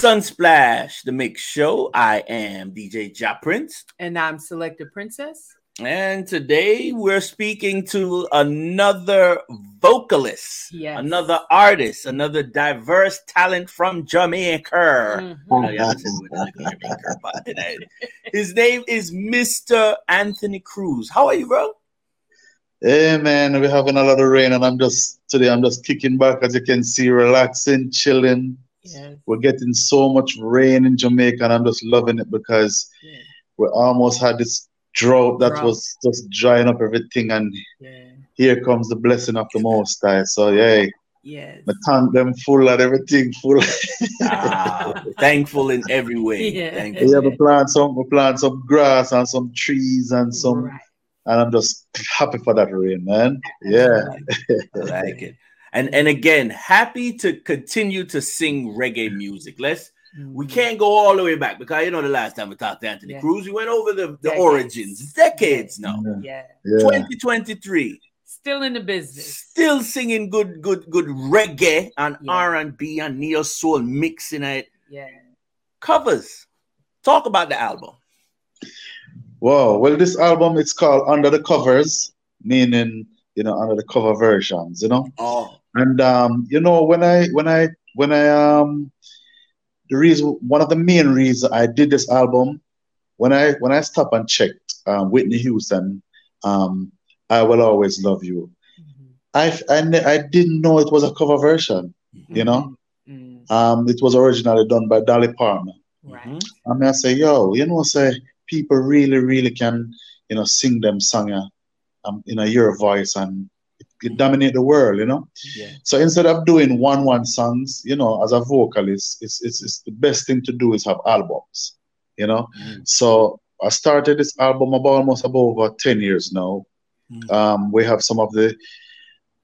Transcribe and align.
Sunsplash, 0.00 1.02
the 1.04 1.12
Mix 1.12 1.42
Show. 1.42 1.90
I 1.92 2.20
am 2.26 2.70
DJ 2.72 3.12
Ja 3.20 3.34
Prince. 3.42 3.84
And 3.98 4.18
I'm 4.18 4.38
Selector 4.38 4.86
Princess. 4.86 5.54
And 5.78 6.26
today 6.26 6.92
we're 6.92 7.20
speaking 7.20 7.84
to 7.88 8.26
another 8.32 9.42
vocalist, 9.78 10.72
Yes. 10.72 10.98
another 10.98 11.40
artist, 11.50 12.06
another 12.06 12.42
diverse 12.42 13.20
talent 13.28 13.68
from 13.68 14.06
Jamaica. 14.06 15.18
Mhm. 15.20 15.36
Oh, 15.50 15.68
yeah, 15.68 15.88
I 15.88 15.92
said 15.92 16.12
we're 16.18 16.28
not 16.34 16.48
gonna 16.56 16.70
Jamaica, 16.80 17.16
but 17.22 17.44
today- 17.44 17.76
His 18.32 18.54
name 18.54 18.82
is 18.88 19.12
Mr. 19.12 19.96
Anthony 20.08 20.60
Cruz. 20.60 21.10
How 21.10 21.26
are 21.26 21.34
you, 21.34 21.46
bro? 21.46 21.72
Hey 22.80 23.18
man, 23.18 23.60
we're 23.60 23.68
having 23.68 23.98
a 23.98 24.02
lot 24.02 24.18
of 24.18 24.26
rain, 24.28 24.54
and 24.54 24.64
I'm 24.64 24.78
just 24.78 25.20
today. 25.28 25.50
I'm 25.50 25.62
just 25.62 25.84
kicking 25.84 26.16
back, 26.16 26.38
as 26.42 26.54
you 26.54 26.62
can 26.62 26.82
see, 26.82 27.10
relaxing, 27.10 27.90
chilling. 27.90 28.56
Yes. 28.82 29.16
We're 29.26 29.36
getting 29.38 29.74
so 29.74 30.08
much 30.12 30.36
rain 30.40 30.84
in 30.86 30.96
Jamaica, 30.96 31.44
and 31.44 31.52
I'm 31.52 31.64
just 31.64 31.84
loving 31.84 32.18
it 32.18 32.30
because 32.30 32.88
yes. 33.02 33.22
we 33.58 33.66
almost 33.68 34.20
had 34.20 34.38
this 34.38 34.68
drought 34.94 35.38
that 35.40 35.50
Drought. 35.52 35.64
was 35.64 35.96
just 36.04 36.28
drying 36.30 36.66
up 36.68 36.80
everything, 36.80 37.30
and 37.30 37.54
Yeah. 37.80 38.12
here 38.34 38.62
comes 38.64 38.88
the 38.88 38.96
blessing 38.96 39.36
of 39.36 39.48
the 39.52 39.60
Most 39.60 40.00
High. 40.02 40.24
So 40.24 40.50
yeah, 40.50 40.86
Yes. 41.22 41.60
my 41.66 41.74
tongue 41.84 42.10
them 42.12 42.32
full 42.34 42.68
and 42.70 42.80
everything 42.80 43.32
full. 43.34 43.62
Ah, 44.22 45.04
thankful 45.18 45.70
in 45.70 45.82
every 45.90 46.18
way. 46.18 46.50
Yeah. 46.50 46.74
Thankful. 46.74 47.10
yeah, 47.12 47.18
we 47.20 47.36
plant 47.36 47.68
some, 47.70 47.94
we 47.96 48.04
plant 48.04 48.40
some 48.40 48.62
grass 48.66 49.12
and 49.12 49.28
some 49.28 49.52
trees 49.54 50.10
and 50.12 50.34
some, 50.34 50.64
Right. 50.64 50.80
and 51.26 51.40
I'm 51.40 51.52
just 51.52 51.86
happy 52.18 52.38
for 52.38 52.54
that 52.54 52.72
rain, 52.72 53.04
man. 53.04 53.40
Yeah. 53.62 54.00
I 54.76 54.78
like 54.78 55.22
it. 55.22 55.36
And 55.72 55.94
and 55.94 56.08
again, 56.08 56.50
happy 56.50 57.12
to 57.18 57.34
continue 57.40 58.04
to 58.04 58.20
sing 58.20 58.74
reggae 58.74 59.12
music. 59.14 59.56
Let's 59.58 59.92
we 60.18 60.44
Mhm. 60.46 60.50
can't 60.50 60.78
go 60.78 60.86
all 60.96 61.16
the 61.16 61.22
way 61.22 61.36
back 61.36 61.58
because 61.60 61.84
you 61.84 61.92
know 61.92 62.02
the 62.02 62.08
last 62.08 62.34
time 62.34 62.48
we 62.50 62.56
talked 62.56 62.80
to 62.82 62.88
Anthony 62.88 63.12
Yeah. 63.14 63.20
Cruz, 63.20 63.46
we 63.46 63.52
went 63.52 63.68
over 63.68 63.92
the, 63.92 64.08
the 64.20 64.30
Decades. 64.30 64.40
origins, 64.40 65.12
decades 65.12 65.78
now. 65.78 66.02
Yeah. 66.04 66.42
Yeah. 66.64 66.78
yeah. 66.78 66.78
2023, 66.80 68.00
Still 68.24 68.62
in 68.62 68.72
the 68.72 68.80
business. 68.80 69.36
still 69.36 69.82
singing 69.82 70.28
good, 70.28 70.60
good, 70.62 70.90
good 70.90 71.06
reggae 71.06 71.90
and 71.96 72.16
Yeah. 72.22 72.32
R 72.32 72.56
and 72.56 72.76
B 72.76 72.98
and 73.00 73.20
neo 73.20 73.42
soul 73.42 73.78
mixing 73.78 74.42
it. 74.42 74.66
Yeah. 74.90 75.06
Covers. 75.80 76.46
Talk 77.04 77.26
about 77.26 77.48
the 77.48 77.60
album. 77.60 77.94
Wow. 79.40 79.78
Well, 79.78 79.96
this 79.96 80.18
album 80.18 80.58
it's 80.58 80.72
called 80.72 81.08
Under 81.08 81.30
the 81.30 81.42
Covers, 81.42 82.12
meaning 82.42 83.06
you 83.36 83.44
know 83.44 83.56
under 83.58 83.76
the 83.76 83.84
cover 83.84 84.14
versions, 84.14 84.82
you 84.82 84.88
know. 84.88 85.06
Oh, 85.18 85.59
And 85.74 86.00
um, 86.00 86.46
you 86.50 86.60
know 86.60 86.84
when 86.84 87.02
I 87.02 87.26
when 87.32 87.48
I 87.48 87.68
when 87.94 88.12
I 88.12 88.28
um 88.28 88.90
the 89.90 89.96
reason 89.96 90.38
one 90.46 90.60
of 90.60 90.68
the 90.68 90.76
main 90.76 91.08
reasons 91.08 91.52
I 91.52 91.66
did 91.66 91.90
this 91.90 92.08
album 92.10 92.60
when 93.16 93.32
I 93.32 93.52
when 93.60 93.72
I 93.72 93.80
stopped 93.80 94.14
and 94.14 94.28
checked 94.28 94.74
um, 94.86 95.10
Whitney 95.10 95.38
Houston, 95.38 96.02
um, 96.44 96.92
I 97.30 97.42
will 97.42 97.60
always 97.62 98.02
love 98.02 98.24
you. 98.24 98.50
Mhm. 98.78 99.14
I 99.34 99.46
I, 99.68 99.80
I 100.14 100.18
didn't 100.30 100.60
know 100.60 100.78
it 100.78 100.92
was 100.92 101.02
a 101.04 101.12
cover 101.14 101.38
version. 101.38 101.94
You 102.32 102.44
know, 102.44 102.74
Mhm. 103.08 103.50
um, 103.50 103.88
it 103.88 104.00
was 104.02 104.14
originally 104.14 104.66
done 104.68 104.88
by 104.88 105.00
Dolly 105.00 105.32
Parton. 105.32 105.72
Right. 106.02 106.42
I 106.68 106.74
mean, 106.74 106.88
I 106.88 106.92
say, 106.92 107.12
yo, 107.14 107.54
you 107.54 107.66
know, 107.66 107.82
say 107.82 108.12
people 108.46 108.76
really, 108.78 109.18
really 109.18 109.50
can, 109.50 109.92
you 110.28 110.36
know, 110.36 110.44
sing 110.44 110.80
them 110.80 111.00
song 111.00 111.30
um, 112.04 112.22
in 112.26 112.38
a 112.38 112.46
your 112.46 112.76
voice 112.76 113.14
and 113.16 113.48
it, 114.02 114.12
it 114.12 114.16
dominate 114.16 114.54
the 114.54 114.62
world, 114.62 114.98
you 114.98 115.06
know. 115.06 115.28
yeah. 115.56 115.68
So 115.84 115.98
instead 115.98 116.26
of 116.26 116.44
doing 116.46 116.78
one 116.78 117.04
one 117.04 117.24
songs, 117.24 117.82
you 117.84 117.96
know, 117.96 118.22
as 118.22 118.32
a 118.32 118.40
vocalist, 118.40 119.18
it's 119.22 119.42
it's, 119.42 119.62
it's 119.62 119.80
the 119.82 119.92
best 119.92 120.26
thing 120.26 120.42
to 120.42 120.52
do 120.52 120.74
is 120.74 120.84
have 120.84 120.98
albums, 121.06 121.76
you 122.16 122.26
know. 122.26 122.48
Mhm. 122.62 122.86
So 122.88 123.40
I 123.62 123.68
started 123.70 124.18
this 124.18 124.38
album 124.38 124.74
about 124.74 124.90
almost 125.00 125.24
about 125.24 125.38
over 125.38 125.70
ten 125.78 126.00
years 126.00 126.32
now. 126.32 126.64
Mhm. 127.12 127.30
Um, 127.32 127.72
we 127.72 127.84
have 127.84 128.02
some 128.02 128.18
of 128.20 128.32
the 128.32 128.54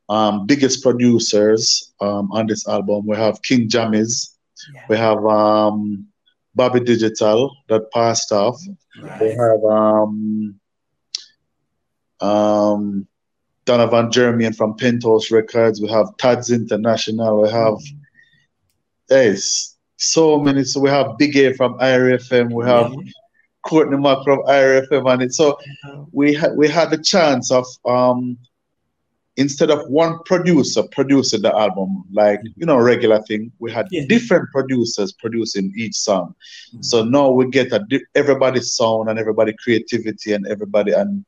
um, 0.09 0.47
biggest 0.47 0.83
producers 0.83 1.93
um, 2.01 2.31
on 2.33 2.47
this 2.47 2.67
album. 2.69 3.07
We 3.07 3.17
have 3.17 3.43
King 3.43 3.69
Jammy's. 3.69 4.37
Yeah. 4.75 4.83
We 4.89 4.97
have 4.97 5.25
um, 5.27 6.07
Bobby 6.55 6.81
Digital 6.81 7.55
that 7.69 7.91
passed 7.93 8.33
off. 8.33 8.59
We 9.21 9.31
have 9.31 9.65
um, 9.65 10.59
um, 12.21 13.07
Donovan 13.67 14.11
Germain 14.11 14.47
and 14.47 14.57
from 14.57 14.77
Penthouse 14.77 15.31
Records. 15.31 15.81
We 15.81 15.89
have 15.89 16.17
Tads 16.17 16.51
International. 16.51 17.43
We 17.43 17.51
have 17.51 17.75
yes, 19.11 19.77
so 19.97 20.39
many. 20.39 20.65
So 20.65 20.81
we 20.81 20.89
have 20.89 21.19
Big 21.19 21.37
A 21.37 21.53
from 21.53 21.79
Irie 21.79 22.19
FM. 22.19 22.53
We 22.53 22.65
have 22.65 22.93
Courtney 23.67 23.99
Mack 23.99 24.19
from 24.25 24.39
Irie 24.45 24.89
FM, 24.89 25.13
and 25.13 25.23
it. 25.23 25.35
So 25.35 25.53
uh-huh. 25.53 26.05
we 26.13 26.33
had 26.33 26.57
we 26.57 26.69
had 26.69 26.91
the 26.91 26.99
chance 26.99 27.51
of 27.51 27.67
um, 27.85 28.39
instead 29.37 29.71
of 29.71 29.87
one 29.89 30.21
producer 30.25 30.85
producing 30.93 31.43
the 31.43 31.55
album, 31.55 32.05
like 32.13 32.39
mm-hmm. 32.39 32.61
you 32.61 32.67
know 32.67 32.79
regular 32.79 33.21
thing, 33.23 33.51
we 33.59 33.73
had 33.73 33.89
Yeah. 33.91 34.05
different 34.09 34.49
producers 34.53 35.13
producing 35.13 35.73
each 35.77 35.97
song. 35.97 36.35
Mm-hmm. 36.69 36.83
So 36.83 37.05
now 37.05 37.31
we 37.31 37.51
get 37.51 37.73
a 37.73 37.81
di- 37.81 38.07
everybody's 38.15 38.75
sound 38.75 39.11
and 39.11 39.19
everybody 39.19 39.55
creativity 39.63 40.33
and 40.35 40.47
everybody 40.47 40.93
and 40.93 41.25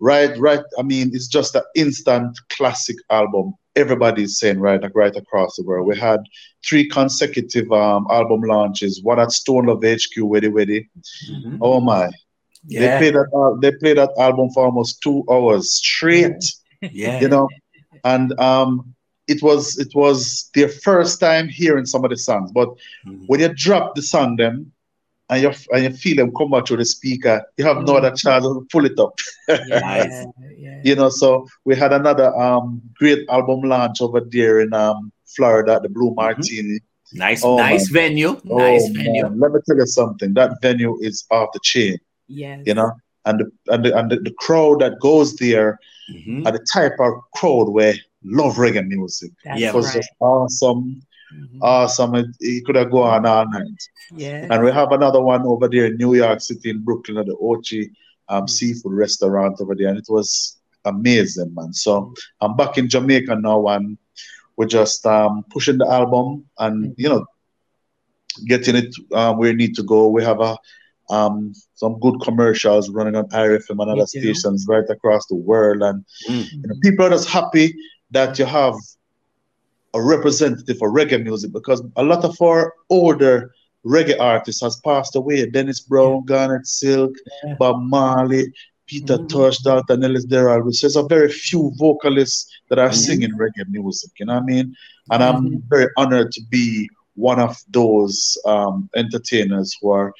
right, 0.00 0.36
right. 0.38 0.62
I 0.78 0.82
mean, 0.82 1.10
it's 1.12 1.28
just 1.28 1.54
an 1.54 1.62
instant 1.74 2.38
classic 2.48 2.96
album. 3.10 3.54
Everybody's 3.76 4.38
saying 4.38 4.58
right, 4.58 4.82
like 4.82 4.92
right 4.94 5.14
across 5.16 5.56
the 5.56 5.62
world. 5.64 5.86
We 5.86 5.96
had 5.96 6.20
three 6.66 6.88
consecutive 6.88 7.70
um, 7.72 8.06
album 8.10 8.40
launches. 8.42 9.00
One 9.02 9.20
at 9.20 9.30
Stone 9.32 9.66
Love 9.66 9.84
HQ, 9.84 10.14
Weddy 10.18 10.50
Weddy. 10.50 10.88
Mhm. 11.30 11.58
Oh 11.60 11.80
my! 11.80 12.08
Yeah. 12.66 12.80
They 12.80 12.98
played 12.98 13.14
that. 13.14 13.28
al- 13.34 13.58
They 13.62 13.72
played 13.72 13.98
that 13.98 14.10
album 14.18 14.50
for 14.50 14.64
almost 14.64 15.00
two 15.02 15.24
hours 15.30 15.72
straight. 15.74 16.42
Yeah. 16.80 17.20
You 17.20 17.28
know, 17.28 17.48
and 18.04 18.38
um, 18.40 18.94
it 19.28 19.42
was 19.42 19.78
it 19.78 19.92
was 19.94 20.50
their 20.54 20.68
first 20.68 21.20
time 21.20 21.46
hearing 21.48 21.86
some 21.86 22.04
of 22.04 22.10
the 22.10 22.16
songs, 22.16 22.50
but 22.52 22.68
Mhm. 23.06 23.24
when 23.28 23.40
you 23.40 23.48
drop 23.54 23.94
the 23.94 24.02
song 24.02 24.36
them 24.36 24.72
and 25.30 25.42
you 25.42 25.52
and 25.72 25.84
you 25.84 25.90
feel 25.90 26.16
them 26.16 26.32
come 26.36 26.52
out 26.54 26.66
through 26.68 26.78
the 26.78 26.84
speaker, 26.84 27.42
you 27.56 27.64
have 27.64 27.78
no 27.78 27.92
Mm. 27.94 27.98
other 27.98 28.10
chance 28.16 28.44
to 28.44 28.66
pull 28.72 28.84
it 28.84 28.98
up. 28.98 29.14
Yeah. 29.48 30.24
Yeah. 30.58 30.80
You 30.84 30.94
know, 30.96 31.08
so 31.08 31.46
we 31.64 31.74
had 31.76 31.92
another 31.92 32.34
um 32.36 32.82
great 32.98 33.20
album 33.28 33.62
launch 33.62 34.00
over 34.00 34.20
there 34.20 34.60
in 34.60 34.72
um 34.74 35.12
Florida 35.36 35.74
at 35.76 35.82
the 35.82 35.88
Blue 35.88 36.12
Martini. 36.14 36.78
Nice, 37.12 37.42
Oh, 37.44 37.56
nice 37.56 37.90
man. 37.90 38.02
venue. 38.10 38.40
Oh, 38.50 38.58
nice 38.58 38.88
venue. 38.88 39.22
man, 39.22 39.38
Let 39.40 39.52
me 39.52 39.60
tell 39.66 39.76
you 39.76 39.86
something. 39.86 40.34
That 40.34 40.50
venue 40.62 40.96
is 41.00 41.24
off 41.30 41.48
the 41.52 41.60
chain, 41.62 41.96
Yeah. 42.28 42.58
you 42.66 42.74
know, 42.74 42.92
and 43.26 43.40
the 43.40 43.46
and 43.72 43.84
the, 43.84 43.96
and 43.98 44.10
the, 44.10 44.34
crowd 44.38 44.80
that 44.82 44.98
goes 45.00 45.34
there 45.36 45.78
Mhm. 46.14 46.46
are 46.46 46.52
the 46.52 46.64
type 46.72 46.96
of 47.00 47.12
crowd 47.34 47.68
where 47.76 47.94
love 48.24 48.54
reggae 48.56 48.86
music. 48.86 49.30
That's 49.44 49.60
Yeah, 49.60 49.68
It 49.70 49.74
was 49.74 49.86
right. 49.86 49.96
just 49.96 50.10
awesome. 50.20 51.02
Awesome. 51.62 52.14
It, 52.14 52.26
it 52.40 52.64
could 52.64 52.76
have 52.76 52.90
gone 52.90 53.24
on 53.24 53.26
all 53.26 53.50
night. 53.50 53.82
yeah. 54.14 54.46
And 54.50 54.64
we 54.64 54.72
have 54.72 54.92
another 54.92 55.20
one 55.20 55.42
over 55.46 55.68
there 55.68 55.86
in 55.86 55.96
New 55.96 56.14
York 56.14 56.40
City, 56.40 56.70
in 56.70 56.80
Brooklyn, 56.84 57.18
at 57.18 57.26
the 57.26 57.36
Ochi 57.36 57.90
um, 58.28 58.44
Mm. 58.44 58.50
seafood 58.50 58.92
restaurant 58.92 59.60
over 59.60 59.74
there, 59.74 59.88
and 59.88 59.98
it 59.98 60.06
was 60.08 60.56
amazing, 60.84 61.52
man. 61.54 61.72
So 61.72 62.14
I'm 62.40 62.56
back 62.56 62.78
in 62.78 62.88
Jamaica 62.88 63.36
now, 63.36 63.66
and 63.68 63.98
we're 64.56 64.66
just 64.66 65.04
um, 65.06 65.44
pushing 65.50 65.78
the 65.78 65.86
album 65.86 66.44
and 66.58 66.94
you 66.96 67.08
know 67.08 67.26
getting 68.46 68.76
it 68.76 68.94
um, 69.12 69.38
where 69.38 69.50
it 69.50 69.56
need 69.56 69.74
to 69.76 69.82
go. 69.82 70.08
We 70.08 70.22
have 70.24 70.40
a 70.40 70.56
um, 71.10 71.52
some 71.74 71.98
good 71.98 72.20
commercials 72.22 72.88
running 72.90 73.16
on 73.16 73.28
Irie 73.30 73.58
FM 73.66 73.80
and 73.82 73.90
other 73.90 74.06
stations 74.06 74.66
right 74.68 74.88
across 74.88 75.26
the 75.26 75.34
world, 75.36 75.82
and 75.82 76.04
Mm. 76.28 76.46
you 76.52 76.62
know, 76.68 76.74
people 76.82 77.06
are 77.06 77.10
just 77.10 77.28
happy 77.28 77.74
that 78.12 78.38
you 78.38 78.44
have 78.44 78.74
a 79.94 80.02
representative 80.02 80.78
for 80.78 80.92
reggae 80.92 81.22
music 81.22 81.52
because 81.52 81.82
a 81.96 82.02
lot 82.02 82.24
of 82.24 82.40
our 82.40 82.72
older 82.90 83.50
reggae 83.84 84.18
artists 84.20 84.62
has 84.62 84.76
passed 84.84 85.16
away. 85.16 85.48
Dennis 85.50 85.80
Brown, 85.80 86.24
Garnet 86.24 86.66
Silk, 86.66 87.12
Yeah. 87.44 87.54
Bob 87.58 87.76
Marley, 87.82 88.52
Peter 88.86 89.18
Mhm. 89.18 89.28
Tosh, 89.28 89.64
Alton 89.66 90.04
Ellis, 90.04 90.26
which 90.64 90.80
there's 90.80 90.96
a 90.96 91.02
very 91.04 91.30
few 91.30 91.72
vocalists 91.76 92.46
that 92.68 92.78
are 92.78 92.90
Mhm. 92.90 92.94
singing 92.94 93.30
reggae 93.38 93.68
music, 93.68 94.10
you 94.18 94.26
know 94.26 94.34
what 94.34 94.42
I 94.42 94.46
mean? 94.46 94.74
And 95.10 95.22
I'm 95.22 95.42
Mhm. 95.42 95.62
very 95.68 95.88
honored 95.96 96.32
to 96.32 96.42
be 96.50 96.88
one 97.14 97.40
of 97.40 97.56
those 97.70 98.36
um, 98.46 98.88
entertainers 98.96 99.74
who 99.80 99.90
are 99.90 100.12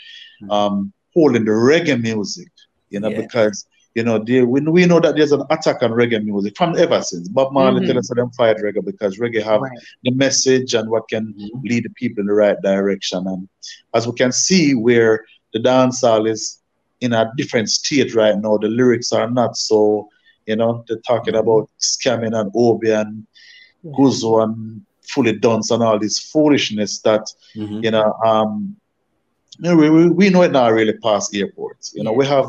um, 0.50 0.92
holding 1.14 1.44
the 1.44 1.50
reggae 1.50 2.00
music, 2.00 2.48
you 2.90 2.98
know, 3.00 3.10
Yeah. 3.10 3.20
because 3.22 3.66
you 3.94 4.04
know, 4.04 4.18
they, 4.18 4.42
we, 4.42 4.60
we 4.60 4.86
know 4.86 5.00
that 5.00 5.16
there's 5.16 5.32
an 5.32 5.42
attack 5.50 5.82
on 5.82 5.90
reggae 5.92 6.22
music 6.24 6.56
from 6.56 6.76
ever 6.78 7.02
since. 7.02 7.28
Bob 7.28 7.52
Marley 7.52 7.80
Mhm. 7.80 7.86
tell 7.86 7.98
us 7.98 8.08
that 8.08 8.14
them 8.16 8.30
fight 8.30 8.56
reggae 8.58 8.84
because 8.84 9.18
reggae 9.18 9.42
have 9.42 9.60
Right. 9.62 9.78
the 10.04 10.12
message 10.12 10.74
and 10.74 10.88
what 10.90 11.08
can 11.08 11.34
Mhm. 11.38 11.62
lead 11.64 11.84
the 11.84 11.90
people 11.90 12.20
in 12.20 12.26
the 12.26 12.32
right 12.34 12.60
direction. 12.62 13.26
And 13.26 13.48
as 13.94 14.06
we 14.06 14.12
can 14.14 14.32
see, 14.32 14.74
where 14.74 15.24
the 15.52 15.58
dancehall 15.60 16.28
is 16.28 16.58
in 17.00 17.12
a 17.12 17.30
different 17.36 17.68
state 17.68 18.14
right 18.14 18.36
now, 18.38 18.58
the 18.58 18.68
lyrics 18.68 19.12
are 19.12 19.28
not 19.30 19.56
so, 19.56 20.08
you 20.46 20.56
know, 20.56 20.84
they're 20.86 20.98
talking 21.06 21.34
Mhm. 21.34 21.40
about 21.40 21.68
scamming 21.80 22.34
and 22.38 22.50
Obi 22.54 22.90
and 22.90 23.26
Yeah. 23.82 23.92
Guzo 23.98 24.42
and 24.44 24.82
fully 25.02 25.32
done 25.32 25.62
and 25.70 25.82
all 25.82 25.98
this 25.98 26.18
foolishness 26.18 27.00
that 27.00 27.26
Mhm. 27.56 27.82
you 27.82 27.90
know 27.90 28.12
um 28.24 28.76
we, 29.60 29.90
we, 29.90 30.08
we 30.10 30.30
know 30.30 30.42
it 30.42 30.52
now 30.52 30.70
really 30.70 30.92
past 31.02 31.34
airports 31.34 31.92
you 31.96 32.02
know 32.04 32.12
we 32.12 32.24
have 32.26 32.46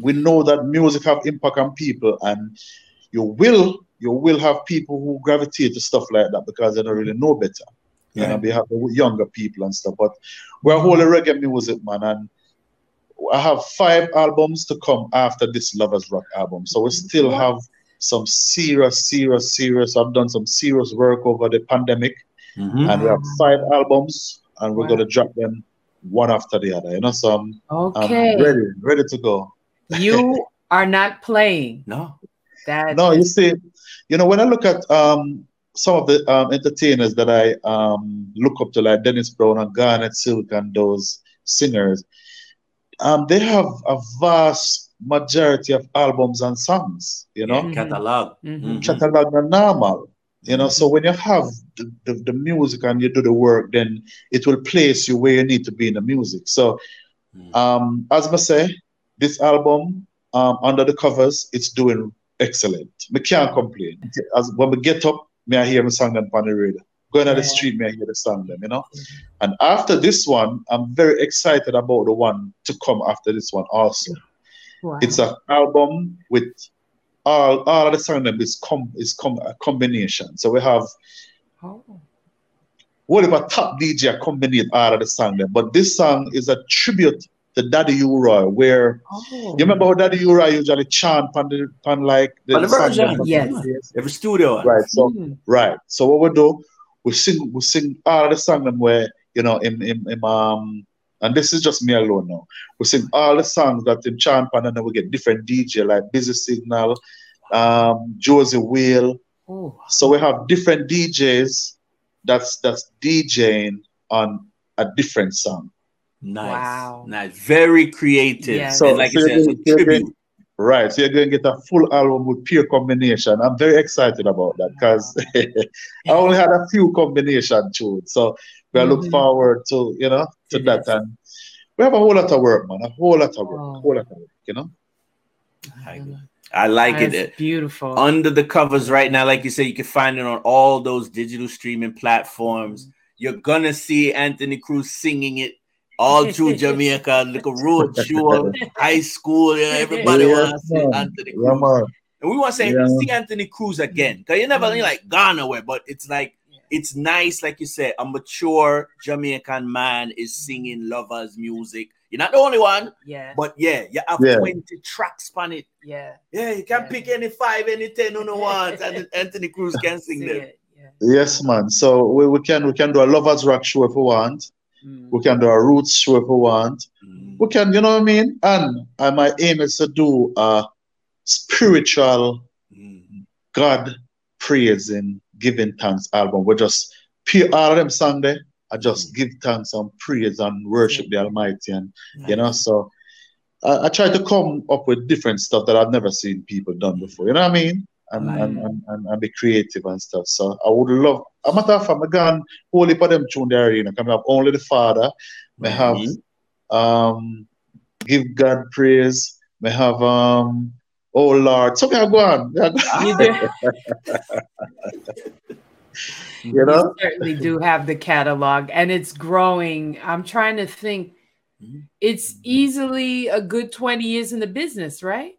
we 0.00 0.12
know 0.12 0.42
that 0.42 0.64
music 0.64 1.04
have 1.04 1.20
impact 1.24 1.58
on 1.58 1.72
people 1.74 2.16
and 2.22 2.56
you 3.12 3.22
will 3.22 3.78
you 3.98 4.10
will 4.10 4.38
have 4.38 4.64
people 4.66 4.98
who 5.00 5.18
gravitate 5.22 5.74
to 5.74 5.80
stuff 5.80 6.04
like 6.12 6.26
that 6.32 6.42
because 6.46 6.74
they 6.74 6.82
don't 6.82 6.96
really 6.96 7.12
know 7.14 7.34
better 7.34 7.64
you 8.14 8.26
know 8.26 8.36
we 8.36 8.50
have 8.50 8.64
younger 8.90 9.26
people 9.26 9.64
and 9.64 9.74
stuff 9.74 9.94
but 9.98 10.12
we're 10.62 10.78
whole 10.78 10.96
reggae 10.96 11.38
music 11.38 11.78
man 11.84 12.02
and 12.02 12.28
I 13.32 13.38
have 13.40 13.64
five 13.64 14.08
albums 14.14 14.64
to 14.66 14.76
come 14.84 15.08
after 15.12 15.50
this 15.50 15.74
Lovers 15.74 16.10
Rock 16.10 16.24
album. 16.36 16.66
So 16.66 16.80
we 16.80 16.90
still 16.90 17.30
have 17.30 17.56
some 17.98 18.26
serious, 18.26 19.08
serious, 19.08 19.56
serious. 19.56 19.96
I've 19.96 20.14
done 20.14 20.28
some 20.28 20.46
serious 20.46 20.92
work 20.94 21.26
over 21.26 21.48
the 21.48 21.60
pandemic, 21.60 22.14
Mhm. 22.56 22.88
and 22.88 23.02
we 23.02 23.08
have 23.08 23.20
five 23.38 23.58
albums, 23.72 24.40
and 24.60 24.74
we're 24.74 24.84
Wow. 24.84 24.88
gonna 24.90 25.04
drop 25.04 25.34
them 25.34 25.64
one 26.08 26.30
after 26.30 26.58
the 26.58 26.72
other. 26.72 26.90
You 26.92 27.00
know, 27.00 27.10
so 27.10 27.34
I'm, 27.34 27.60
Okay. 27.70 28.34
I'm 28.34 28.42
ready, 28.42 28.66
ready 28.82 29.02
to 29.08 29.18
go. 29.18 29.52
You 29.88 30.46
are 30.70 30.86
not 30.86 31.22
playing. 31.22 31.84
No. 31.86 32.20
That 32.66 32.96
No, 32.96 33.12
you 33.12 33.24
see, 33.24 33.52
you 34.08 34.16
know, 34.16 34.26
when 34.26 34.40
I 34.40 34.44
look 34.44 34.64
at 34.64 34.88
um, 34.90 35.44
some 35.76 35.96
of 35.96 36.06
the 36.06 36.28
um, 36.30 36.52
entertainers 36.52 37.14
that 37.14 37.28
I 37.30 37.54
um, 37.68 38.32
look 38.36 38.60
up 38.60 38.72
to, 38.72 38.82
like 38.82 39.02
Dennis 39.04 39.30
Brown 39.30 39.58
and 39.58 39.72
Garnet 39.74 40.14
Silk 40.14 40.46
and 40.52 40.72
those 40.74 41.20
singers, 41.44 42.04
um, 43.00 43.26
they 43.28 43.38
have 43.38 43.66
a 43.86 43.96
vast 44.20 44.90
majority 45.04 45.72
of 45.72 45.86
albums 45.94 46.40
and 46.40 46.58
songs. 46.58 47.26
You 47.34 47.46
know, 47.46 47.62
Yeah, 47.62 47.70
catalog. 47.74 48.36
Mhm. 48.44 48.80
Mhm. 48.80 48.84
catalog 48.86 49.34
are 49.34 49.48
normal. 49.48 50.08
You 50.42 50.56
know, 50.56 50.68
so 50.68 50.88
when 50.88 51.04
you 51.04 51.12
have 51.12 51.44
the, 51.76 51.90
the, 52.04 52.14
the 52.26 52.32
music 52.32 52.82
and 52.84 53.00
you 53.00 53.12
do 53.12 53.22
the 53.22 53.32
work, 53.32 53.72
then 53.72 54.02
it 54.30 54.46
will 54.46 54.60
place 54.62 55.08
you 55.08 55.16
where 55.16 55.34
you 55.34 55.44
need 55.44 55.64
to 55.64 55.72
be 55.72 55.88
in 55.88 55.94
the 55.94 56.00
music. 56.00 56.42
So, 56.46 56.78
Mm. 57.36 57.50
um, 57.54 58.06
as 58.10 58.26
I 58.28 58.36
say, 58.36 58.68
this 59.18 59.40
album 59.40 60.06
um, 60.34 60.58
under 60.62 60.84
the 60.84 60.94
covers, 60.94 61.48
it's 61.52 61.70
doing 61.70 62.12
excellent. 62.40 62.90
We 63.12 63.20
can't 63.20 63.52
complain. 63.54 63.98
As 64.36 64.52
when 64.56 64.70
we 64.70 64.78
get 64.80 65.04
up, 65.04 65.26
may 65.46 65.58
I 65.58 65.66
hear 65.66 65.82
my 65.82 65.88
song 65.88 66.12
them 66.14 66.30
on 66.32 66.46
the 66.46 66.54
radio. 66.54 66.80
Going 67.12 67.26
on 67.28 67.36
the 67.36 67.42
Yeah. 67.42 67.48
street, 67.48 67.78
may 67.78 67.86
I 67.86 67.90
hear 67.92 68.06
the 68.06 68.14
song 68.14 68.46
them, 68.46 68.58
you 68.62 68.68
know. 68.68 68.84
And 69.40 69.54
after 69.60 69.98
this 69.98 70.26
one, 70.26 70.62
I'm 70.70 70.94
very 70.94 71.20
excited 71.22 71.74
about 71.74 72.04
the 72.04 72.12
one 72.12 72.52
to 72.64 72.74
come 72.84 73.00
after 73.08 73.32
this 73.32 73.50
one 73.52 73.64
also. 73.70 74.12
Wow. 74.82 74.98
It's 75.00 75.18
an 75.18 75.34
album 75.48 76.18
with 76.30 76.48
all 77.24 77.62
all 77.64 77.86
of 77.86 77.92
the 77.94 77.98
song 77.98 78.22
them 78.24 78.40
is 78.40 78.56
com 78.62 78.92
is 78.94 79.12
com 79.14 79.38
a 79.44 79.54
combination. 79.54 80.36
So 80.38 80.50
we 80.50 80.60
have 80.60 80.84
Oh. 81.62 81.82
what 83.06 83.24
if 83.24 83.32
a 83.32 83.40
top 83.48 83.80
DJ 83.80 84.20
combine 84.22 84.68
all 84.72 84.92
of 84.94 85.00
the 85.00 85.06
song 85.06 85.38
them, 85.38 85.48
but 85.50 85.72
this 85.72 85.96
song 85.96 86.30
is 86.34 86.48
a 86.48 86.62
tribute 86.68 87.24
to 87.58 87.68
Daddy 87.68 87.94
U-Roy, 88.06 88.46
where 88.60 89.02
Oh. 89.12 89.54
you 89.58 89.62
remember 89.66 89.84
how 89.86 89.94
Daddy 89.94 90.18
U-Roy 90.18 90.48
usually 90.60 90.84
chant 90.98 91.30
on 91.34 91.48
the 91.52 91.60
on 91.90 92.02
like 92.14 92.32
On 92.54 92.62
the 92.62 92.68
version, 92.68 93.06
them? 93.18 93.26
yes. 93.26 93.92
Every 93.98 94.10
studio. 94.20 94.50
Right. 94.62 94.86
So 94.96 95.10
Mm. 95.10 95.36
right. 95.46 95.78
So 95.88 96.00
what 96.08 96.20
we 96.24 96.28
do, 96.42 96.48
we 97.04 97.12
sing 97.24 97.38
we 97.54 97.60
sing 97.74 97.86
all 98.06 98.26
the 98.30 98.36
song 98.46 98.64
them 98.64 98.78
where 98.78 99.06
you 99.36 99.42
know 99.46 99.56
in 99.58 99.74
in, 99.90 99.98
in 100.12 100.18
um 100.24 100.86
and 101.22 101.34
this 101.34 101.52
is 101.52 101.60
just 101.68 101.82
me 101.86 101.94
alone 101.94 102.26
now. 102.28 102.42
We 102.78 102.84
sing 102.86 103.04
all 103.12 103.34
the 103.36 103.42
songs 103.58 103.82
that 103.86 104.06
in 104.06 104.18
chant 104.24 104.48
and 104.52 104.64
then 104.66 104.84
we 104.84 104.92
get 104.98 105.10
different 105.10 105.40
DJ 105.48 105.84
like 105.92 106.04
Busy 106.12 106.32
Signal, 106.32 106.90
um, 107.60 108.14
Josey 108.18 108.58
Wales. 108.72 109.16
Oh. 109.48 109.74
So 109.88 110.02
we 110.12 110.18
have 110.26 110.46
different 110.46 110.88
DJs 110.90 111.52
that's 112.28 112.50
that's 112.62 112.82
DJing 113.02 113.74
on 114.10 114.28
a 114.82 114.86
different 114.96 115.34
song. 115.34 115.70
Nice. 116.20 116.46
Wow. 116.52 117.04
Nice. 117.08 117.38
Very 117.38 117.90
creative. 117.90 118.56
Yeah. 118.56 118.70
So- 118.70 118.88
and 118.88 118.98
like 118.98 119.12
so 119.12 119.20
you 119.20 119.28
said, 119.44 119.56
you're 119.64 119.78
it's 119.80 119.82
a 119.82 120.00
gonna- 120.00 120.12
Right. 120.60 120.92
So 120.92 121.02
you're 121.02 121.12
going 121.12 121.30
to 121.30 121.38
get 121.38 121.46
a 121.46 121.56
full 121.68 121.86
album 121.94 122.26
with 122.26 122.44
pure 122.44 122.66
combination. 122.66 123.40
I'm 123.40 123.56
very 123.56 123.76
excited 123.76 124.26
about 124.26 124.56
that 124.56 124.70
because 124.74 125.16
I 126.08 126.10
only 126.10 126.36
had 126.36 126.50
a 126.50 126.66
few 126.72 126.92
combination 126.94 127.70
tunes. 127.72 128.12
So 128.12 128.36
we 128.72 128.82
look 128.82 129.04
Mhm. 129.04 129.10
forward 129.12 129.62
to, 129.68 129.94
you 130.00 130.08
know, 130.08 130.26
to 130.50 130.56
It 130.56 130.64
that. 130.64 130.80
is. 130.80 130.88
And 130.88 131.16
we 131.76 131.84
have 131.84 131.94
a 131.94 131.98
whole 131.98 132.12
lot 132.12 132.32
of 132.32 132.40
work, 132.40 132.66
man. 132.68 132.80
A 132.82 132.88
whole 132.88 133.20
lot 133.20 133.30
of 133.36 133.46
work. 133.46 133.60
Oh. 133.60 133.76
A 133.76 133.80
whole 133.80 133.94
lot 133.94 134.00
of 134.00 134.10
work, 134.10 134.28
you 134.48 134.54
know? 134.54 134.68
I, 135.86 136.02
I 136.52 136.66
like 136.66 136.98
That's 136.98 137.14
it. 137.14 137.36
beautiful. 137.36 137.96
Under 137.96 138.28
the 138.30 138.42
covers 138.42 138.90
right 138.90 139.12
now, 139.12 139.24
like 139.26 139.44
you 139.44 139.50
said, 139.50 139.66
you 139.66 139.74
can 139.74 139.84
find 139.84 140.18
it 140.18 140.22
on 140.26 140.38
all 140.38 140.80
those 140.80 141.08
digital 141.08 141.46
streaming 141.46 141.92
platforms. 141.92 142.90
You're 143.16 143.34
gonna 143.34 143.72
see 143.72 144.12
Anthony 144.12 144.56
Cruz 144.56 144.90
singing 144.90 145.38
it 145.38 145.54
all 145.98 146.30
through 146.32 146.54
Jamaica, 146.56 147.24
like 147.28 147.44
a 147.46 147.52
road 147.52 147.96
show, 148.06 148.52
high 148.76 149.00
school. 149.00 149.58
Yeah, 149.58 149.66
everybody 149.78 150.24
Yes, 150.24 150.50
wants 150.50 150.68
to 150.68 150.76
see. 150.78 150.86
Anthony 150.92 151.32
Cruz. 151.32 151.60
man. 151.60 151.84
And 152.20 152.30
we 152.30 152.36
want 152.36 152.52
to 152.52 152.56
say 152.56 152.72
Yeah. 152.72 152.86
see 153.00 153.10
Anthony 153.10 153.46
Cruz 153.46 153.78
again. 153.80 154.24
Cause 154.26 154.38
you 154.38 154.46
never 154.46 154.74
you're 154.74 154.84
like 154.84 155.08
gone 155.08 155.36
nowhere, 155.36 155.62
but 155.62 155.82
it's 155.86 156.08
like 156.08 156.34
it's 156.70 156.94
nice, 156.94 157.42
like 157.42 157.60
you 157.60 157.66
said, 157.66 157.94
a 157.98 158.04
mature 158.04 158.88
Jamaican 159.02 159.70
man 159.70 160.12
is 160.16 160.36
singing 160.36 160.88
lovers 160.88 161.38
music. 161.38 161.88
You're 162.10 162.18
not 162.18 162.32
the 162.32 162.38
only 162.38 162.58
one, 162.58 162.92
yeah. 163.06 163.34
but 163.36 163.54
yeah, 163.56 163.84
you 163.90 164.00
have 164.06 164.18
Yeah. 164.22 164.36
20 164.38 164.62
tracks 164.84 165.30
on 165.36 165.52
it. 165.52 165.66
yeah. 165.82 166.12
Yeah, 166.32 166.52
you 166.52 166.64
can 166.64 166.82
Yeah. 166.82 166.88
pick 166.88 167.08
any 167.08 167.28
five, 167.28 167.68
any 167.68 167.88
ten 167.90 168.16
on 168.16 168.26
the 168.26 168.36
ones, 168.52 168.80
and 168.80 169.06
Anthony 169.14 169.48
Cruz 169.48 169.76
can 169.76 169.98
sing 170.00 170.20
Sing 170.20 170.28
them. 170.28 170.36
it, 170.36 170.58
yeah. 170.76 170.90
Yes, 171.00 171.42
man. 171.42 171.70
So 171.70 172.06
we, 172.06 172.26
we 172.26 172.40
can 172.40 172.66
we 172.66 172.72
can 172.72 172.92
do 172.92 173.02
a 173.02 173.06
lovers 173.06 173.44
rock 173.46 173.64
show 173.64 173.84
if 173.84 173.94
we 173.94 174.02
want. 174.02 174.50
Mm. 174.86 175.08
We 175.10 175.22
can 175.22 175.40
do 175.40 175.48
a 175.48 175.64
roots 175.64 175.94
show 175.94 176.16
if 176.16 176.24
we 176.24 176.36
want. 176.36 176.86
Mm. 177.04 177.36
We 177.38 177.48
can, 177.48 177.72
you 177.72 177.80
know 177.80 177.94
what 177.94 178.02
I 178.02 178.04
mean? 178.04 178.38
And, 178.42 178.86
and 178.98 179.16
my 179.16 179.32
aim 179.40 179.60
is 179.60 179.76
to 179.78 179.88
do 179.88 180.32
a 180.36 180.64
spiritual 181.24 182.48
Mm. 182.76 183.26
God 183.52 183.94
praising, 184.40 185.20
giving 185.38 185.72
thanks 185.74 186.08
album. 186.12 186.44
We 186.44 186.54
just 186.54 186.94
pure 187.24 187.48
all 187.54 187.72
of 187.72 187.76
them 187.76 187.90
song 187.90 188.20
there. 188.20 188.40
I 188.70 188.76
just 188.76 189.14
give 189.14 189.30
thanks 189.42 189.72
and 189.72 189.90
praise 189.98 190.38
and 190.38 190.68
worship 190.68 191.06
the 191.08 191.16
Almighty, 191.16 191.72
and 191.72 191.92
you 192.26 192.36
know. 192.36 192.52
So 192.52 192.90
I, 193.64 193.86
I 193.86 193.88
try 193.88 194.10
to 194.10 194.22
come 194.22 194.64
up 194.68 194.86
with 194.86 195.08
different 195.08 195.40
stuff 195.40 195.64
that 195.66 195.76
I've 195.76 195.90
never 195.90 196.10
seen 196.10 196.44
people 196.46 196.74
done 196.74 197.00
before. 197.00 197.26
You 197.26 197.32
know 197.32 197.40
what 197.40 197.50
I 197.50 197.54
mean? 197.54 197.86
And 198.10 198.28
and, 198.30 198.58
and, 198.58 198.82
and, 198.88 199.06
and 199.06 199.20
be 199.20 199.30
creative 199.38 199.84
and 199.84 200.00
stuff. 200.00 200.26
So 200.26 200.56
I 200.64 200.70
would 200.70 200.90
love. 200.90 201.22
A 201.44 201.54
matter 201.54 201.72
of 201.72 201.86
fact, 201.86 202.00
I 202.02 202.06
gone 202.06 202.42
holy 202.72 202.94
for 202.94 203.08
them 203.08 203.26
tune 203.32 203.48
there. 203.48 203.74
You 203.74 203.84
know, 203.84 203.92
coming 203.92 204.12
up 204.12 204.22
only 204.26 204.50
the 204.50 204.58
Father. 204.58 205.10
May 205.58 205.70
have 205.70 205.98
um, 206.70 207.46
give 208.06 208.34
God 208.34 208.64
praise. 208.72 209.36
May 209.60 209.70
have 209.70 210.00
um, 210.02 210.72
oh 211.14 211.30
Lord. 211.30 211.76
So 211.76 211.88
we. 211.88 211.96
We 211.96 212.10
go- 212.10 212.18
on. 212.18 212.54
you 216.42 216.64
know. 216.64 216.74
you 216.76 216.94
certainly 217.00 217.34
do 217.34 217.58
have 217.58 217.86
the 217.86 217.96
catalog, 217.96 218.70
and 218.72 218.90
it's 218.90 219.12
growing. 219.12 219.98
I'm 220.02 220.24
trying 220.24 220.56
to 220.56 220.66
think. 220.66 221.12
Mhm. 221.62 221.88
It's 222.00 222.36
easily 222.44 223.28
a 223.28 223.40
good 223.40 223.72
20 223.72 224.04
years 224.04 224.32
in 224.32 224.38
the 224.38 224.46
business, 224.46 225.02
right? 225.02 225.32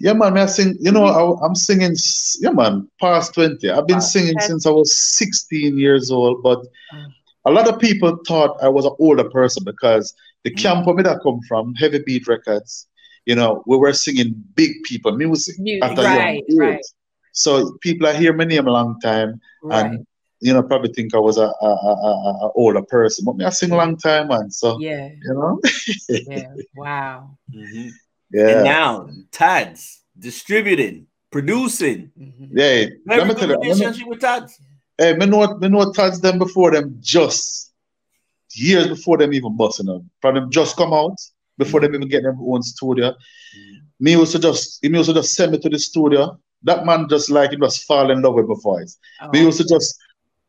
Yeah, 0.00 0.14
man, 0.14 0.36
I 0.38 0.46
sing. 0.46 0.76
You 0.80 0.92
know, 0.92 1.04
I, 1.04 1.46
I'm 1.46 1.54
singing. 1.54 1.92
s- 1.92 2.38
Yeah, 2.40 2.50
man, 2.50 2.88
past 3.00 3.34
twenty. 3.34 3.70
I've 3.70 3.86
been 3.86 3.96
Wow. 3.96 4.12
singing 4.14 4.36
Okay. 4.38 4.46
since 4.46 4.66
I 4.66 4.70
was 4.70 4.90
16 5.18 5.78
years 5.78 6.10
old. 6.10 6.42
But 6.42 6.60
Mm. 6.94 7.12
a 7.44 7.50
lot 7.50 7.68
of 7.68 7.78
people 7.78 8.18
thought 8.26 8.56
I 8.62 8.68
was 8.68 8.84
an 8.86 8.94
older 8.98 9.28
person 9.30 9.62
because 9.64 10.14
the 10.44 10.50
Mm. 10.52 10.56
camp 10.62 10.86
where 10.86 10.96
me 10.96 11.02
that 11.02 11.20
come 11.22 11.40
from, 11.48 11.74
Heavy 11.74 12.00
Beat 12.06 12.26
Records. 12.26 12.86
You 13.26 13.34
know, 13.36 13.62
we 13.66 13.76
were 13.76 13.92
singing 13.92 14.30
big 14.54 14.72
people 14.84 15.12
music 15.16 15.58
Music, 15.58 15.84
at 15.84 15.98
a 15.98 16.02
young 16.02 16.14
right, 16.14 16.44
age. 16.48 16.56
right. 16.58 16.86
So 17.32 17.50
people 17.82 18.06
are 18.08 18.14
hear 18.14 18.32
my 18.32 18.44
name 18.44 18.66
a 18.66 18.72
long 18.72 18.98
time, 19.00 19.40
Right. 19.62 19.84
and 19.84 20.06
you 20.40 20.52
know, 20.54 20.62
probably 20.62 20.90
think 20.94 21.14
I 21.14 21.18
was 21.18 21.36
a, 21.36 21.48
a, 21.68 21.70
a, 21.90 21.92
a, 22.08 22.12
a 22.46 22.50
older 22.56 22.82
person. 22.82 23.26
But 23.26 23.36
me, 23.36 23.44
I 23.44 23.50
sing 23.50 23.70
a 23.72 23.76
long 23.76 23.96
time, 23.98 24.28
man. 24.28 24.50
So 24.50 24.78
Yeah. 24.80 25.08
you 25.26 25.34
know, 25.34 25.60
Yeah. 26.26 26.54
Wow. 26.74 27.36
Mhm. 27.54 27.90
Yeah, 28.32 28.48
And 28.48 28.64
now, 28.64 29.08
Tads 29.30 30.02
distributing, 30.18 31.06
producing. 31.30 32.10
Mhm. 32.20 32.48
yeah. 32.52 32.86
Let 33.06 33.16
Very 33.16 33.22
me 33.22 33.28
good 33.28 33.38
tell 33.38 33.48
you, 33.50 33.58
me- 33.58 33.68
relationship 33.68 34.08
with 34.08 34.20
Tads. 34.20 34.58
Hey, 34.98 35.14
me 35.16 35.26
know, 35.26 35.56
me 35.58 35.68
know 35.68 35.92
Tads 35.92 36.20
them 36.20 36.38
before 36.38 36.70
them 36.72 36.96
just 37.00 37.72
years 38.54 38.86
before 38.88 39.16
them 39.18 39.32
even 39.32 39.56
busting 39.56 39.86
them. 39.86 40.10
From 40.20 40.34
them 40.34 40.50
just 40.50 40.76
come 40.76 40.92
out 40.92 41.16
before 41.58 41.80
them 41.80 41.94
even 41.94 42.08
get 42.08 42.22
their 42.22 42.36
own 42.40 42.62
studio. 42.62 43.14
Me 43.98 44.12
used 44.12 44.32
to 44.32 44.38
just 44.38 44.78
he 44.82 44.88
used 44.88 45.08
to 45.08 45.14
just 45.14 45.34
send 45.34 45.52
me 45.52 45.58
to 45.58 45.68
the 45.68 45.78
studio. 45.78 46.38
That 46.62 46.84
man 46.84 47.06
just 47.08 47.30
like 47.30 47.50
he 47.52 47.56
just 47.56 47.84
fall 47.86 48.10
in 48.10 48.20
love 48.22 48.34
with 48.34 48.46
my 48.46 48.56
voice. 48.62 48.98
Me 49.32 49.40
Oh, 49.40 49.44
used 49.46 49.58
to 49.58 49.66
just 49.66 49.96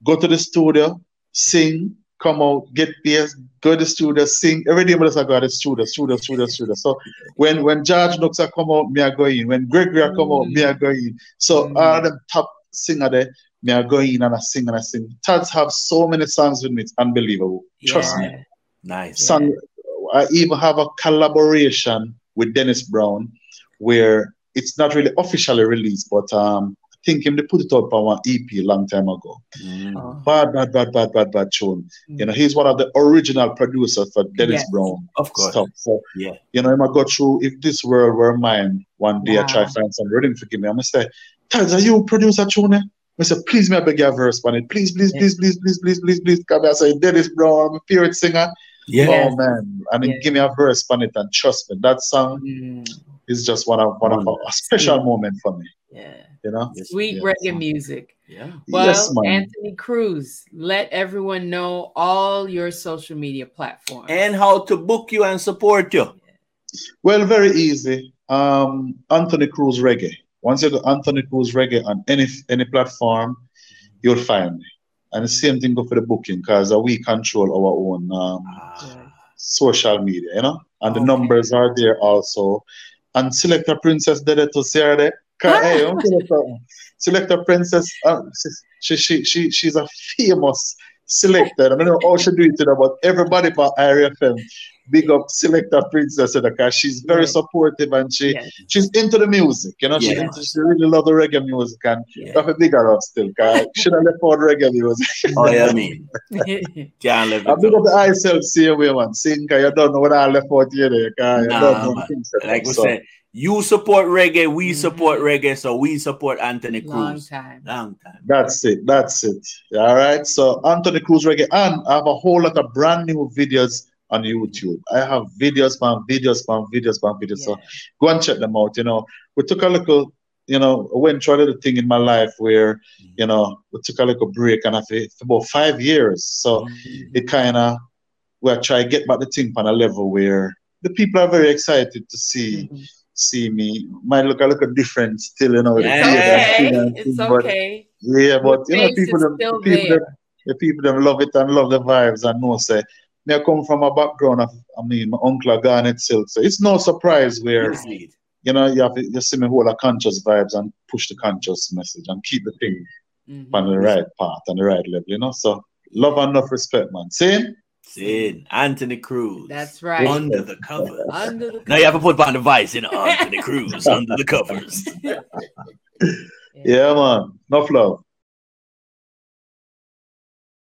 go 0.03 0.15
to 0.15 0.27
the 0.27 0.37
studio, 0.37 0.99
sing, 1.31 1.95
come 2.21 2.41
out, 2.41 2.67
get 2.73 2.89
bass, 3.03 3.35
go 3.61 3.71
to 3.71 3.77
the 3.77 3.85
studio, 3.85 4.25
sing. 4.25 4.63
Every 4.69 4.85
day 4.85 4.93
I 4.93 4.97
go 4.97 5.07
to 5.07 5.39
the 5.41 5.49
studio, 5.49 5.85
studio, 5.85 6.17
studio, 6.17 6.45
studio. 6.45 6.73
So 6.75 6.99
when 7.35 7.63
when 7.63 7.83
George 7.83 8.19
Nooks 8.19 8.39
a 8.39 8.49
come 8.51 8.71
out, 8.71 8.91
me 8.91 9.01
I 9.01 9.09
go 9.11 9.25
in. 9.25 9.47
When 9.47 9.67
Gregory 9.67 10.01
a 10.01 10.13
come 10.15 10.31
out, 10.31 10.47
me 10.49 10.63
I 10.63 10.73
go 10.73 10.89
in. 10.89 11.17
So 11.37 11.69
Mm. 11.69 11.75
all 11.77 12.01
them 12.01 12.19
top 12.31 12.49
singer 12.71 13.09
there, 13.09 13.29
me 13.63 13.73
I 13.73 13.83
go 13.83 13.99
in 13.99 14.21
and 14.21 14.35
I 14.35 14.39
sing 14.39 14.67
and 14.67 14.77
I 14.77 14.81
sing. 14.81 15.07
Tads 15.23 15.49
have 15.51 15.71
so 15.71 16.07
many 16.07 16.25
songs 16.25 16.63
with 16.63 16.71
me, 16.71 16.83
it's 16.83 16.93
unbelievable. 16.97 17.63
Trust 17.85 18.15
Yeah. 18.19 18.29
me. 18.29 18.45
Nice. 18.83 19.27
Song, 19.27 19.53
I 20.13 20.27
even 20.31 20.57
have 20.57 20.77
a 20.77 20.87
collaboration 20.99 22.15
with 22.35 22.53
Dennis 22.53 22.81
Brown 22.83 23.31
where 23.79 24.33
it's 24.55 24.77
not 24.77 24.95
really 24.95 25.11
officially 25.17 25.63
released, 25.63 26.09
but 26.09 26.31
um, 26.33 26.75
I 27.01 27.11
think 27.11 27.25
him 27.25 27.35
they 27.35 27.41
put 27.41 27.61
it 27.61 27.73
up 27.73 27.91
on 27.93 28.05
one 28.05 28.19
EP 28.27 28.41
a 28.53 28.61
long 28.61 28.87
time 28.87 29.09
ago. 29.09 29.41
Mm. 29.63 29.93
Oh. 29.97 30.13
Bad, 30.23 30.53
bad, 30.53 30.71
bad, 30.71 30.91
bad, 30.93 31.11
bad, 31.11 31.31
bad 31.31 31.47
tune. 31.51 31.89
You 32.07 32.27
know, 32.27 32.33
he's 32.33 32.55
one 32.55 32.67
of 32.67 32.77
the 32.77 32.91
original 32.95 33.49
producers 33.55 34.11
for 34.13 34.23
Dennis 34.37 34.61
Yes. 34.61 34.69
Brown 34.69 35.09
Of 35.17 35.33
course. 35.33 35.51
stuff. 35.51 35.67
So, 35.75 35.99
Yeah. 36.15 36.33
you 36.53 36.61
know, 36.61 36.71
I 36.71 36.75
might 36.75 36.91
go 36.93 37.03
through 37.03 37.43
if 37.43 37.59
this 37.61 37.83
world 37.83 38.15
were 38.17 38.37
mine, 38.37 38.85
one 38.97 39.23
day 39.23 39.39
I 39.39 39.43
try 39.43 39.63
to 39.65 39.69
find 39.71 39.93
some 39.95 40.09
rhythm 40.13 40.35
to 40.35 40.45
give 40.45 40.59
me. 40.59 40.67
I'm 40.67 40.75
gonna 40.75 40.83
say, 40.83 41.07
Tads, 41.49 41.73
are 41.73 41.79
you 41.79 42.03
producer 42.05 42.45
tune? 42.45 42.73
I 43.19 43.23
say, 43.23 43.35
please 43.47 43.69
me 43.71 43.77
I 43.77 43.79
beg 43.79 43.97
your 43.99 44.09
a 44.09 44.15
verse 44.15 44.39
on 44.45 44.53
it. 44.55 44.69
Please, 44.69 44.91
please, 44.91 45.11
Yeah. 45.15 45.21
please, 45.21 45.35
please, 45.39 45.57
please, 45.59 45.79
please, 45.79 45.99
please, 46.01 46.19
please. 46.21 46.43
Come 46.45 46.61
here. 46.61 46.69
I 46.69 46.73
say, 46.73 46.93
Dennis 46.99 47.29
Brown, 47.29 47.69
I'm 47.71 47.75
a 47.77 47.79
favorite 47.87 48.13
singer. 48.15 48.47
Yeah. 48.87 49.07
Oh 49.31 49.35
man. 49.35 49.81
And 49.91 50.03
then 50.03 50.11
Yes. 50.11 50.19
give 50.23 50.33
me 50.33 50.39
a 50.39 50.49
verse 50.55 50.85
on 50.91 51.01
it 51.01 51.11
and 51.15 51.31
trust 51.33 51.69
me, 51.71 51.77
that 51.81 52.01
song 52.03 52.41
Mm, 52.41 52.87
is 53.27 53.43
just 53.45 53.67
one 53.67 53.79
of 53.79 53.95
one 53.99 54.11
of 54.11 54.25
a, 54.27 54.31
a 54.31 54.51
special 54.51 55.03
moment 55.03 55.35
for 55.41 55.57
me. 55.57 55.65
yeah. 55.91 56.13
You 56.43 56.51
know? 56.51 56.71
Sweet 56.85 57.15
Yes. 57.15 57.23
reggae 57.23 57.57
music. 57.57 58.15
Yeah. 58.27 58.51
Well, 58.69 58.85
yes. 58.85 59.13
Anthony 59.25 59.75
Cruz, 59.75 60.43
let 60.53 60.89
everyone 60.89 61.49
know 61.49 61.91
all 61.95 62.49
your 62.49 62.71
social 62.71 63.17
media 63.17 63.45
platforms. 63.45 64.07
And 64.09 64.35
how 64.35 64.59
to 64.65 64.77
book 64.77 65.11
you 65.11 65.23
and 65.23 65.39
support 65.39 65.93
you. 65.93 66.13
Well, 67.03 67.25
very 67.25 67.51
easy. 67.51 68.13
Um, 68.29 68.95
Anthony 69.09 69.47
Cruz 69.47 69.79
Reggae. 69.79 70.13
Once 70.41 70.63
you 70.63 70.69
go 70.71 70.79
Anthony 70.87 71.21
Cruz 71.23 71.53
Reggae 71.53 71.83
on 71.85 72.03
any 72.07 72.25
any 72.49 72.65
platform, 72.65 73.35
you'll 74.01 74.15
find 74.31 74.57
me. 74.57 74.65
And 75.13 75.25
the 75.25 75.27
same 75.27 75.59
thing 75.59 75.73
go 75.75 75.83
for 75.83 75.95
the 75.95 76.01
booking 76.01 76.37
because 76.37 76.73
we 76.73 76.97
control 77.03 77.49
our 77.51 77.73
own 77.95 78.09
um, 78.11 78.43
Ah. 78.47 79.11
social 79.35 79.97
media, 80.01 80.31
you 80.35 80.41
know, 80.41 80.57
and 80.81 80.95
the 80.95 81.01
numbers 81.01 81.51
are 81.51 81.73
there 81.75 81.99
also. 81.99 82.63
And 83.13 83.35
select 83.35 83.67
a 83.67 83.77
Princess 83.77 84.21
did 84.21 84.39
it 84.39 84.53
to 84.53 84.63
Sarah 84.63 84.95
there. 84.95 85.13
'Cause, 85.41 85.63
hey, 85.63 85.85
I'm 85.87 85.97
Selector 86.97 87.43
Princess, 87.45 87.85
uh, 88.05 88.21
she, 88.81 88.95
she, 88.97 89.23
she, 89.23 89.51
she's 89.51 89.75
a 89.75 89.87
famous 90.17 90.75
selector. 91.05 91.65
I 91.65 91.69
don't 91.69 91.85
know 91.85 91.99
how 92.03 92.17
she 92.17 92.31
do 92.31 92.43
it, 92.43 92.59
know, 92.65 92.75
but 92.75 92.93
everybody 93.03 93.51
for 93.51 93.73
Irie 93.77 94.11
FM, 94.21 94.37
big 94.91 95.09
up 95.09 95.25
Selector 95.29 95.81
Princess, 95.91 96.35
you 96.35 96.41
she's 96.73 96.99
very 97.01 97.21
Yeah. 97.21 97.27
supportive 97.37 97.91
and 97.93 98.13
she 98.13 98.33
Yes. 98.33 98.49
she's 98.67 98.89
into 99.01 99.17
the 99.17 99.27
music, 99.27 99.73
you 99.81 99.89
know, 99.89 99.99
she's 99.99 100.17
into, 100.19 100.43
she 100.43 100.59
really 100.59 100.87
love 100.87 101.05
the 101.05 101.11
reggae 101.11 101.43
music 101.45 101.79
and 101.85 102.03
Yeah. 102.15 102.31
that's 102.35 102.49
a 102.49 102.53
bigger 102.53 102.91
up 102.93 103.01
still, 103.01 103.27
because 103.27 103.65
she 103.75 103.89
don't 103.89 104.03
left 104.03 104.17
out 104.23 104.39
reggae 104.39 104.71
music. 104.71 105.07
Oh, 105.37 105.49
yeah, 105.49 105.67
I 105.67 105.73
mean. 105.73 106.07
Can't 106.99 107.29
let 107.29 107.47
I 107.47 107.53
it 107.53 107.61
big 107.61 107.73
up 107.73 107.83
the 107.83 107.91
ISL 108.05 108.41
same 108.41 108.77
way, 108.77 108.91
man. 108.93 109.13
Sing, 109.13 109.47
cause 109.47 109.61
you 109.61 109.71
don't 109.75 109.93
know 109.93 109.99
what 109.99 110.13
I 110.13 110.27
left 110.27 110.47
out 110.51 110.71
here, 110.73 110.89
there, 110.89 111.11
cause 111.19 111.43
you 111.43 111.49
Nah, 111.49 111.59
don't 111.61 111.83
know 111.83 111.93
man. 111.95 112.23
Like 112.45 112.65
we 112.65 112.73
so, 112.73 112.83
said, 112.83 113.01
you 113.33 113.61
support 113.61 114.07
reggae, 114.07 114.53
we 114.53 114.71
Mhm. 114.71 114.75
support 114.75 115.19
reggae, 115.21 115.57
so 115.57 115.75
we 115.77 115.97
support 115.97 116.37
Anthony 116.41 116.81
Cruz. 116.81 116.93
Long 116.93 117.13
Cruz. 117.13 117.29
time. 117.29 117.61
Long 117.65 117.95
time. 118.03 118.19
That's 118.25 118.63
it. 118.65 118.85
That's 118.85 119.23
it. 119.23 119.47
All 119.77 119.95
right. 119.95 120.27
So 120.27 120.59
Anthony 120.65 120.99
Cruz 120.99 121.23
Reggae, 121.25 121.47
and 121.51 121.81
I 121.87 121.93
have 121.95 122.07
a 122.07 122.15
whole 122.15 122.41
lot 122.43 122.57
of 122.57 122.73
brand 122.73 123.05
new 123.07 123.29
videos 123.33 123.87
on 124.11 124.23
YouTube. 124.23 124.79
I 124.93 124.99
have 124.99 125.23
videos, 125.39 125.79
man, 125.81 126.03
videos, 126.09 126.47
man, 126.47 126.65
videos, 126.73 127.01
man, 127.01 127.13
videos. 127.21 127.39
So 127.39 127.57
go 127.99 128.09
and 128.09 128.21
check 128.21 128.37
them 128.39 128.55
out. 128.55 128.77
You 128.77 128.83
know, 128.83 129.05
we 129.35 129.43
took 129.43 129.61
a 129.63 129.69
little, 129.69 130.13
you 130.47 130.59
know, 130.59 130.89
I 130.93 130.97
went 130.97 131.23
through 131.23 131.35
a 131.35 131.37
little 131.37 131.57
thing 131.61 131.77
in 131.77 131.87
my 131.87 131.97
life 131.97 132.33
where, 132.37 132.81
you 133.17 133.25
know, 133.25 133.59
we 133.71 133.79
took 133.83 133.99
a 133.99 134.05
little 134.05 134.27
break 134.31 134.61
and 134.65 134.75
I 134.75 134.81
for 134.81 135.23
about 135.23 135.45
five 135.45 135.81
years. 135.81 136.25
So 136.25 136.67
it 137.13 137.27
kind 137.27 137.57
of, 137.57 137.77
we 138.41 138.55
try 138.57 138.83
to 138.83 138.89
get 138.89 139.07
back 139.07 139.19
the 139.19 139.27
thing 139.27 139.53
on 139.55 139.67
a 139.67 139.71
level 139.71 140.09
where 140.11 140.53
the 140.81 140.89
people 140.89 141.21
are 141.21 141.27
very 141.27 141.49
excited 141.49 142.09
to 142.09 142.17
see 142.17 142.67
Mhm. 142.71 142.87
see 143.13 143.49
me. 143.49 143.87
Might 144.03 144.25
look 144.25 144.41
a 144.41 144.47
little 144.47 144.73
different 144.73 145.21
still, 145.21 145.53
you 145.53 145.61
know. 145.63 145.77
Yeah. 145.77 146.01
Okay, 146.07 146.91
it's 146.95 147.17
but- 147.17 147.31
okay. 147.45 147.87
yeah, 148.01 148.39
but 148.39 148.61
you 148.67 148.77
know, 148.77 148.89
people 148.95 149.19
them, 149.19 149.37
people 149.37 149.89
them, 149.89 150.05
the 150.47 150.55
people 150.55 150.81
them 150.81 151.03
love 151.03 151.21
it 151.21 151.29
and 151.35 151.51
love 151.51 151.69
the 151.69 151.79
vibes 151.81 152.27
and 152.27 152.41
know 152.41 152.57
say 152.57 152.81
I 153.29 153.39
come 153.39 153.63
from 153.65 153.83
a 153.83 153.93
background 153.93 154.41
of 154.41 154.49
I 154.77 154.81
mean 154.83 155.09
my 155.11 155.17
uncle 155.23 155.51
a 155.51 155.61
Garnet 155.61 155.99
Silk. 155.99 156.29
So 156.29 156.41
it's 156.41 156.59
no 156.61 156.77
surprise 156.77 157.41
where 157.41 157.71
Indeed. 157.73 158.11
you 158.43 158.53
know 158.53 158.65
you 158.67 158.81
have 158.81 158.95
to, 158.95 159.03
you 159.03 159.21
see 159.21 159.37
me 159.37 159.47
hold 159.47 159.67
a 159.67 159.75
conscious 159.75 160.23
vibes 160.23 160.53
and 160.53 160.73
push 160.89 161.07
the 161.07 161.15
conscious 161.15 161.71
message 161.73 162.05
and 162.07 162.23
keep 162.23 162.43
the 162.45 162.51
thing 162.59 162.85
Mhm. 163.29 163.49
on 163.53 163.69
the 163.69 163.77
right 163.77 164.05
path 164.19 164.41
and 164.47 164.57
the 164.59 164.63
right 164.63 164.85
level, 164.87 165.03
you 165.07 165.19
know. 165.19 165.31
So 165.31 165.63
love 165.93 166.17
and 166.17 166.31
enough 166.31 166.51
respect, 166.51 166.89
man. 166.91 167.11
Same? 167.11 167.55
Sin. 167.83 168.47
Anthony 168.51 168.97
Cruz. 168.97 169.47
That's 169.49 169.83
right. 169.83 170.07
Under 170.07 170.41
the 170.41 170.55
covers. 170.57 171.05
Under 171.09 171.51
the 171.51 171.61
Now 171.67 171.75
you 171.77 171.85
have 171.85 171.93
to 171.93 171.99
put 171.99 172.19
on 172.19 172.33
the 172.33 172.39
vice, 172.39 172.73
in 172.73 172.83
know, 172.83 172.89
Anthony 172.89 173.41
Cruz 173.41 173.85
under 173.87 174.15
the 174.17 174.25
covers. 174.25 174.83
Yeah, 176.53 176.93
man. 176.93 177.39
Enough 177.49 177.69
love. 177.71 178.03